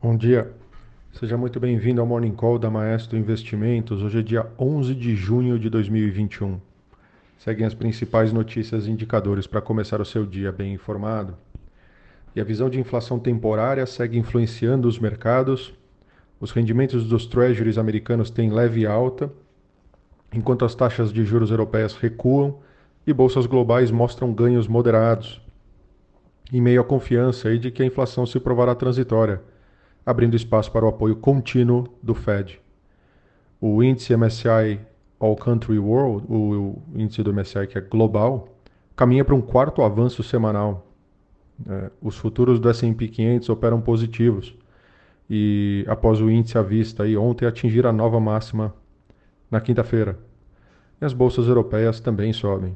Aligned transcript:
Bom 0.00 0.16
dia, 0.16 0.48
seja 1.10 1.36
muito 1.36 1.58
bem-vindo 1.58 2.00
ao 2.00 2.06
Morning 2.06 2.32
Call 2.32 2.56
da 2.56 2.70
Maestro 2.70 3.18
Investimentos. 3.18 4.00
Hoje 4.00 4.20
é 4.20 4.22
dia 4.22 4.46
11 4.56 4.94
de 4.94 5.16
junho 5.16 5.58
de 5.58 5.68
2021. 5.68 6.60
Seguem 7.36 7.66
as 7.66 7.74
principais 7.74 8.32
notícias 8.32 8.86
e 8.86 8.92
indicadores 8.92 9.48
para 9.48 9.60
começar 9.60 10.00
o 10.00 10.04
seu 10.04 10.24
dia 10.24 10.52
bem 10.52 10.72
informado. 10.72 11.36
E 12.32 12.40
a 12.40 12.44
visão 12.44 12.70
de 12.70 12.78
inflação 12.78 13.18
temporária 13.18 13.84
segue 13.86 14.16
influenciando 14.16 14.86
os 14.86 15.00
mercados. 15.00 15.74
Os 16.38 16.52
rendimentos 16.52 17.04
dos 17.08 17.26
treasuries 17.26 17.76
americanos 17.76 18.30
têm 18.30 18.52
leve 18.52 18.86
alta, 18.86 19.28
enquanto 20.32 20.64
as 20.64 20.76
taxas 20.76 21.12
de 21.12 21.24
juros 21.24 21.50
europeias 21.50 21.96
recuam 21.96 22.60
e 23.04 23.12
bolsas 23.12 23.46
globais 23.46 23.90
mostram 23.90 24.32
ganhos 24.32 24.68
moderados, 24.68 25.42
em 26.52 26.60
meio 26.60 26.82
à 26.82 26.84
confiança 26.84 27.58
de 27.58 27.72
que 27.72 27.82
a 27.82 27.86
inflação 27.86 28.24
se 28.24 28.38
provará 28.38 28.76
transitória 28.76 29.42
abrindo 30.08 30.34
espaço 30.34 30.72
para 30.72 30.86
o 30.86 30.88
apoio 30.88 31.16
contínuo 31.16 31.86
do 32.02 32.14
Fed. 32.14 32.58
O 33.60 33.82
índice 33.82 34.16
MSCI 34.16 34.80
All 35.20 35.36
Country 35.36 35.78
World, 35.78 36.24
o, 36.30 36.80
índice 36.94 37.22
do 37.22 37.30
MSCI 37.30 37.66
que 37.66 37.76
é 37.76 37.80
global, 37.82 38.48
caminha 38.96 39.22
para 39.22 39.34
um 39.34 39.42
quarto 39.42 39.82
avanço 39.82 40.22
semanal. 40.22 40.86
É, 41.68 41.90
os 42.00 42.16
futuros 42.16 42.58
do 42.58 42.70
S&P 42.70 43.06
500 43.06 43.50
operam 43.50 43.82
positivos 43.82 44.56
e 45.28 45.84
após 45.86 46.22
o 46.22 46.30
índice 46.30 46.56
à 46.56 46.62
vista 46.62 47.02
aí 47.02 47.14
ontem 47.14 47.44
atingir 47.44 47.86
a 47.86 47.92
nova 47.92 48.18
máxima 48.18 48.74
na 49.50 49.60
quinta-feira. 49.60 50.18
E 51.02 51.04
as 51.04 51.12
bolsas 51.12 51.48
europeias 51.48 52.00
também 52.00 52.32
sobem. 52.32 52.74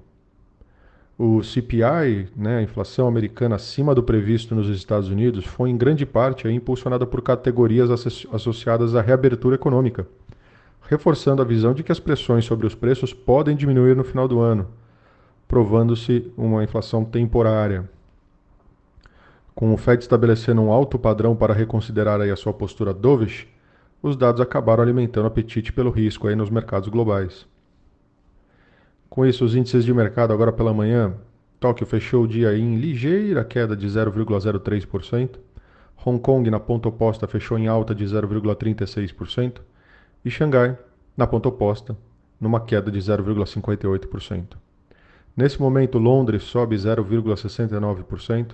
O 1.19 1.43
CPI, 1.43 2.29
né, 2.35 2.59
a 2.59 2.63
inflação 2.63 3.07
americana 3.07 3.57
acima 3.57 3.95
do 3.95 4.03
previsto 4.03 4.55
nos 4.55 4.69
Estados 4.69 5.09
Unidos, 5.11 5.45
foi 5.45 5.69
em 5.69 5.77
grande 5.77 6.07
parte 6.07 6.49
impulsionada 6.49 7.07
por 7.07 7.21
categorias 7.21 7.91
associadas 8.33 8.95
à 8.95 9.03
reabertura 9.03 9.55
econômica, 9.55 10.07
reforçando 10.89 11.43
a 11.43 11.45
visão 11.45 11.75
de 11.75 11.83
que 11.83 11.93
as 11.93 12.01
pressões 12.01 12.47
sobre 12.47 12.67
os 12.67 12.75
preços 12.75 13.13
podem 13.13 13.55
diminuir 13.55 13.95
no 13.95 14.05
final 14.05 14.27
do 14.27 14.41
ano, 14.41 14.67
provando-se 15.47 16.33
uma 16.37 16.65
inflação 16.65 17.05
temporária. 17.05 17.89
Com 19.55 19.75
o 19.75 19.77
Fed 19.77 20.03
estabelecendo 20.03 20.63
um 20.63 20.73
alto 20.73 20.99
padrão 20.99 21.37
para 21.37 21.53
reconsiderar 21.53 22.23
a 22.23 22.37
sua 22.37 22.55
postura 22.55 22.95
dovish, 22.95 23.47
os 24.03 24.17
dados 24.17 24.41
acabaram 24.41 24.83
alimentando 24.83 25.27
apetite 25.27 25.75
pelo 25.75 25.91
risco 25.91 26.27
aí 26.27 26.35
nos 26.35 26.49
mercados 26.49 26.89
globais. 26.89 27.52
Com 29.13 29.27
isso, 29.27 29.45
os 29.45 29.55
índices 29.55 29.85
de 29.85 29.93
mercado 29.93 30.33
agora 30.33 30.51
pela 30.51 30.73
manhã, 30.73 31.13
Tóquio 31.61 31.87
fechou 31.87 32.25
o 32.25 32.27
dia 32.27 32.57
em 32.57 32.77
ligeira 32.77 33.45
queda 33.45 33.77
de 33.77 33.87
0,03%, 33.87 35.39
Hong 36.03 36.19
Kong 36.19 36.51
na 36.51 36.59
ponta 36.59 36.89
oposta 36.89 37.27
fechou 37.27 37.59
em 37.59 37.67
alta 37.67 37.95
de 37.95 38.07
0,36% 38.07 39.61
e 40.25 40.31
Xangai 40.31 40.79
na 41.15 41.27
ponta 41.27 41.51
oposta 41.51 41.95
numa 42.41 42.59
queda 42.59 42.91
de 42.91 42.99
0,58%. 42.99 44.57
Nesse 45.37 45.61
momento, 45.61 45.99
Londres 45.99 46.45
sobe 46.45 46.75
0,69%, 46.77 48.53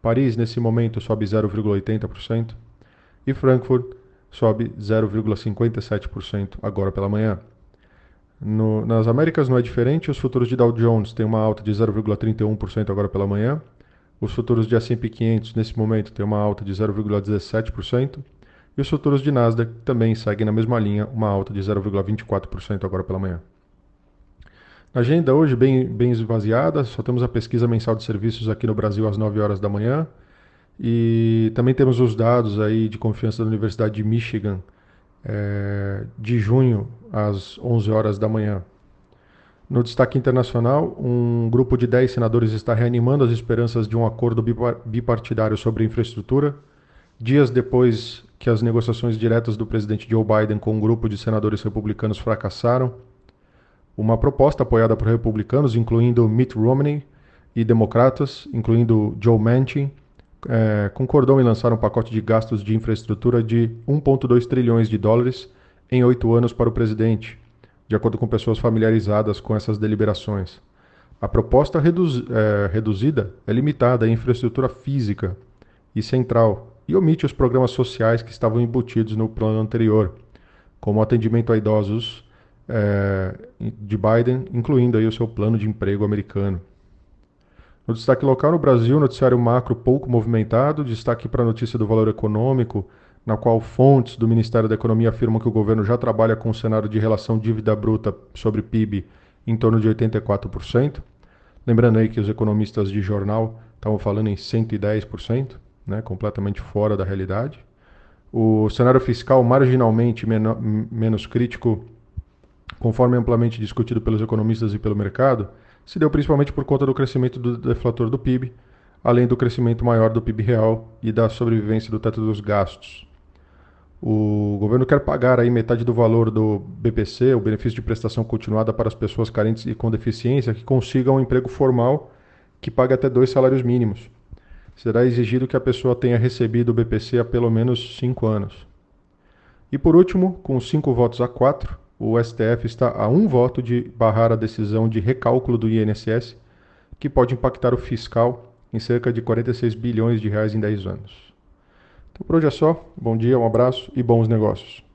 Paris 0.00 0.38
nesse 0.38 0.58
momento 0.58 1.02
sobe 1.02 1.26
0,80% 1.26 2.54
e 3.26 3.34
Frankfurt 3.34 3.94
sobe 4.30 4.70
0,57% 4.70 6.56
agora 6.62 6.90
pela 6.90 7.10
manhã. 7.10 7.38
No, 8.40 8.86
nas 8.86 9.08
Américas 9.08 9.48
não 9.48 9.58
é 9.58 9.62
diferente, 9.62 10.10
os 10.10 10.18
futuros 10.18 10.48
de 10.48 10.54
Dow 10.54 10.70
Jones 10.72 11.12
têm 11.12 11.26
uma 11.26 11.40
alta 11.40 11.62
de 11.62 11.72
0,31% 11.72 12.90
agora 12.90 13.08
pela 13.08 13.26
manhã. 13.26 13.60
Os 14.20 14.32
futuros 14.32 14.66
de 14.66 14.76
S&P 14.76 15.08
500 15.08 15.54
nesse 15.54 15.76
momento 15.76 16.12
têm 16.12 16.24
uma 16.24 16.38
alta 16.38 16.64
de 16.64 16.72
0,17%. 16.72 18.18
E 18.76 18.80
os 18.80 18.88
futuros 18.88 19.22
de 19.22 19.32
Nasdaq 19.32 19.72
também 19.84 20.14
seguem 20.14 20.46
na 20.46 20.52
mesma 20.52 20.78
linha, 20.78 21.06
uma 21.06 21.28
alta 21.28 21.52
de 21.52 21.60
0,24% 21.60 22.84
agora 22.84 23.02
pela 23.02 23.18
manhã. 23.18 23.40
Na 24.94 25.00
agenda 25.00 25.34
hoje 25.34 25.56
bem, 25.56 25.84
bem 25.84 26.12
esvaziada, 26.12 26.84
só 26.84 27.02
temos 27.02 27.22
a 27.22 27.28
pesquisa 27.28 27.66
mensal 27.66 27.94
de 27.96 28.04
serviços 28.04 28.48
aqui 28.48 28.66
no 28.66 28.74
Brasil 28.74 29.08
às 29.08 29.18
9 29.18 29.40
horas 29.40 29.58
da 29.58 29.68
manhã. 29.68 30.06
E 30.78 31.50
também 31.54 31.74
temos 31.74 31.98
os 31.98 32.14
dados 32.14 32.60
aí 32.60 32.88
de 32.88 32.98
confiança 32.98 33.42
da 33.42 33.48
Universidade 33.48 33.96
de 33.96 34.04
Michigan, 34.04 34.60
é, 35.24 36.04
de 36.18 36.38
junho, 36.38 36.88
às 37.12 37.58
11 37.58 37.90
horas 37.90 38.18
da 38.18 38.28
manhã. 38.28 38.62
No 39.68 39.82
destaque 39.82 40.16
internacional, 40.16 40.96
um 40.98 41.48
grupo 41.50 41.76
de 41.76 41.86
10 41.86 42.12
senadores 42.12 42.52
está 42.52 42.72
reanimando 42.72 43.24
as 43.24 43.30
esperanças 43.30 43.86
de 43.86 43.96
um 43.96 44.06
acordo 44.06 44.42
bipartidário 44.84 45.56
sobre 45.56 45.84
infraestrutura, 45.84 46.56
dias 47.20 47.50
depois 47.50 48.24
que 48.38 48.48
as 48.48 48.62
negociações 48.62 49.18
diretas 49.18 49.56
do 49.56 49.66
presidente 49.66 50.08
Joe 50.08 50.24
Biden 50.24 50.58
com 50.58 50.74
um 50.74 50.80
grupo 50.80 51.08
de 51.08 51.18
senadores 51.18 51.62
republicanos 51.62 52.18
fracassaram. 52.18 52.94
Uma 53.96 54.16
proposta 54.16 54.62
apoiada 54.62 54.96
por 54.96 55.08
republicanos, 55.08 55.74
incluindo 55.74 56.28
Mitt 56.28 56.56
Romney, 56.56 57.04
e 57.54 57.64
democratas, 57.64 58.46
incluindo 58.52 59.16
Joe 59.20 59.36
Manchin, 59.36 59.90
é, 60.46 60.90
concordou 60.94 61.40
em 61.40 61.44
lançar 61.44 61.72
um 61.72 61.76
pacote 61.76 62.12
de 62.12 62.20
gastos 62.20 62.62
de 62.62 62.74
infraestrutura 62.74 63.42
de 63.42 63.70
1,2 63.88 64.46
trilhões 64.46 64.88
de 64.88 64.98
dólares 64.98 65.50
em 65.90 66.04
oito 66.04 66.32
anos 66.34 66.52
para 66.52 66.68
o 66.68 66.72
presidente, 66.72 67.38
de 67.88 67.96
acordo 67.96 68.18
com 68.18 68.28
pessoas 68.28 68.58
familiarizadas 68.58 69.40
com 69.40 69.56
essas 69.56 69.78
deliberações. 69.78 70.60
A 71.20 71.26
proposta 71.26 71.80
reduz, 71.80 72.22
é, 72.30 72.70
reduzida 72.72 73.32
é 73.46 73.52
limitada 73.52 74.06
à 74.06 74.08
infraestrutura 74.08 74.68
física 74.68 75.36
e 75.94 76.02
central 76.02 76.76
e 76.86 76.94
omite 76.94 77.26
os 77.26 77.32
programas 77.32 77.72
sociais 77.72 78.22
que 78.22 78.30
estavam 78.30 78.60
embutidos 78.60 79.16
no 79.16 79.28
plano 79.28 79.60
anterior, 79.60 80.14
como 80.80 81.02
atendimento 81.02 81.52
a 81.52 81.56
idosos 81.56 82.24
é, 82.68 83.34
de 83.58 83.96
Biden, 83.96 84.44
incluindo 84.52 84.96
aí 84.96 85.06
o 85.06 85.12
seu 85.12 85.26
plano 85.26 85.58
de 85.58 85.68
emprego 85.68 86.04
americano. 86.04 86.60
No 87.88 87.94
destaque 87.94 88.22
local 88.22 88.52
no 88.52 88.58
Brasil, 88.58 89.00
noticiário 89.00 89.38
macro 89.38 89.74
pouco 89.74 90.10
movimentado, 90.10 90.84
destaque 90.84 91.26
para 91.26 91.42
a 91.42 91.46
notícia 91.46 91.78
do 91.78 91.86
valor 91.86 92.06
econômico, 92.06 92.86
na 93.24 93.34
qual 93.34 93.58
fontes 93.62 94.14
do 94.18 94.28
Ministério 94.28 94.68
da 94.68 94.74
Economia 94.74 95.08
afirmam 95.08 95.40
que 95.40 95.48
o 95.48 95.50
governo 95.50 95.82
já 95.82 95.96
trabalha 95.96 96.36
com 96.36 96.50
um 96.50 96.52
cenário 96.52 96.86
de 96.86 96.98
relação 96.98 97.38
dívida 97.38 97.74
bruta 97.74 98.14
sobre 98.34 98.60
PIB 98.60 99.06
em 99.46 99.56
torno 99.56 99.80
de 99.80 99.88
84%. 99.88 101.00
Lembrando 101.66 101.98
aí 101.98 102.10
que 102.10 102.20
os 102.20 102.28
economistas 102.28 102.90
de 102.90 103.00
jornal 103.00 103.58
estavam 103.76 103.98
falando 103.98 104.28
em 104.28 104.34
110%, 104.34 105.52
né, 105.86 106.02
completamente 106.02 106.60
fora 106.60 106.94
da 106.94 107.04
realidade. 107.04 107.58
O 108.30 108.68
cenário 108.68 109.00
fiscal 109.00 109.42
marginalmente 109.42 110.26
menos 110.26 111.24
crítico, 111.24 111.86
conforme 112.78 113.16
amplamente 113.16 113.58
discutido 113.58 113.98
pelos 113.98 114.20
economistas 114.20 114.74
e 114.74 114.78
pelo 114.78 114.94
mercado, 114.94 115.48
se 115.88 115.98
deu 115.98 116.10
principalmente 116.10 116.52
por 116.52 116.66
conta 116.66 116.84
do 116.84 116.92
crescimento 116.92 117.40
do 117.40 117.56
deflator 117.56 118.10
do 118.10 118.18
PIB, 118.18 118.52
além 119.02 119.26
do 119.26 119.34
crescimento 119.38 119.82
maior 119.86 120.10
do 120.10 120.20
PIB 120.20 120.42
real 120.42 120.92
e 121.02 121.10
da 121.10 121.30
sobrevivência 121.30 121.90
do 121.90 121.98
teto 121.98 122.20
dos 122.20 122.42
gastos. 122.42 123.08
O 123.98 124.58
governo 124.60 124.84
quer 124.84 125.00
pagar 125.00 125.40
aí 125.40 125.48
metade 125.48 125.86
do 125.86 125.94
valor 125.94 126.30
do 126.30 126.58
BPC, 126.58 127.32
o 127.32 127.40
benefício 127.40 127.76
de 127.76 127.80
prestação 127.80 128.22
continuada 128.22 128.70
para 128.70 128.86
as 128.86 128.94
pessoas 128.94 129.30
carentes 129.30 129.64
e 129.64 129.74
com 129.74 129.90
deficiência 129.90 130.52
que 130.52 130.62
consigam 130.62 131.16
um 131.16 131.20
emprego 131.20 131.48
formal 131.48 132.12
que 132.60 132.70
pague 132.70 132.92
até 132.92 133.08
dois 133.08 133.30
salários 133.30 133.62
mínimos. 133.62 134.10
Será 134.76 135.06
exigido 135.06 135.48
que 135.48 135.56
a 135.56 135.60
pessoa 135.60 135.96
tenha 135.96 136.18
recebido 136.18 136.68
o 136.68 136.74
BPC 136.74 137.18
há 137.18 137.24
pelo 137.24 137.50
menos 137.50 137.96
cinco 137.96 138.26
anos. 138.26 138.66
E 139.72 139.78
por 139.78 139.96
último, 139.96 140.38
com 140.42 140.60
cinco 140.60 140.92
votos 140.92 141.22
a 141.22 141.26
quatro, 141.26 141.78
o 141.98 142.22
STF 142.22 142.64
está 142.64 142.90
a 142.90 143.08
um 143.08 143.26
voto 143.26 143.62
de 143.62 143.90
barrar 143.96 144.30
a 144.30 144.36
decisão 144.36 144.88
de 144.88 145.00
recálculo 145.00 145.58
do 145.58 145.68
INSS, 145.68 146.36
que 146.98 147.08
pode 147.08 147.34
impactar 147.34 147.74
o 147.74 147.78
fiscal 147.78 148.54
em 148.72 148.78
cerca 148.78 149.12
de 149.12 149.20
46 149.20 149.74
bilhões 149.74 150.20
de 150.20 150.28
reais 150.28 150.54
em 150.54 150.60
10 150.60 150.86
anos. 150.86 151.32
Então 152.12 152.26
por 152.26 152.36
hoje 152.36 152.46
é 152.46 152.50
só. 152.50 152.84
Bom 152.96 153.16
dia, 153.16 153.38
um 153.38 153.46
abraço 153.46 153.90
e 153.96 154.02
bons 154.02 154.28
negócios. 154.28 154.87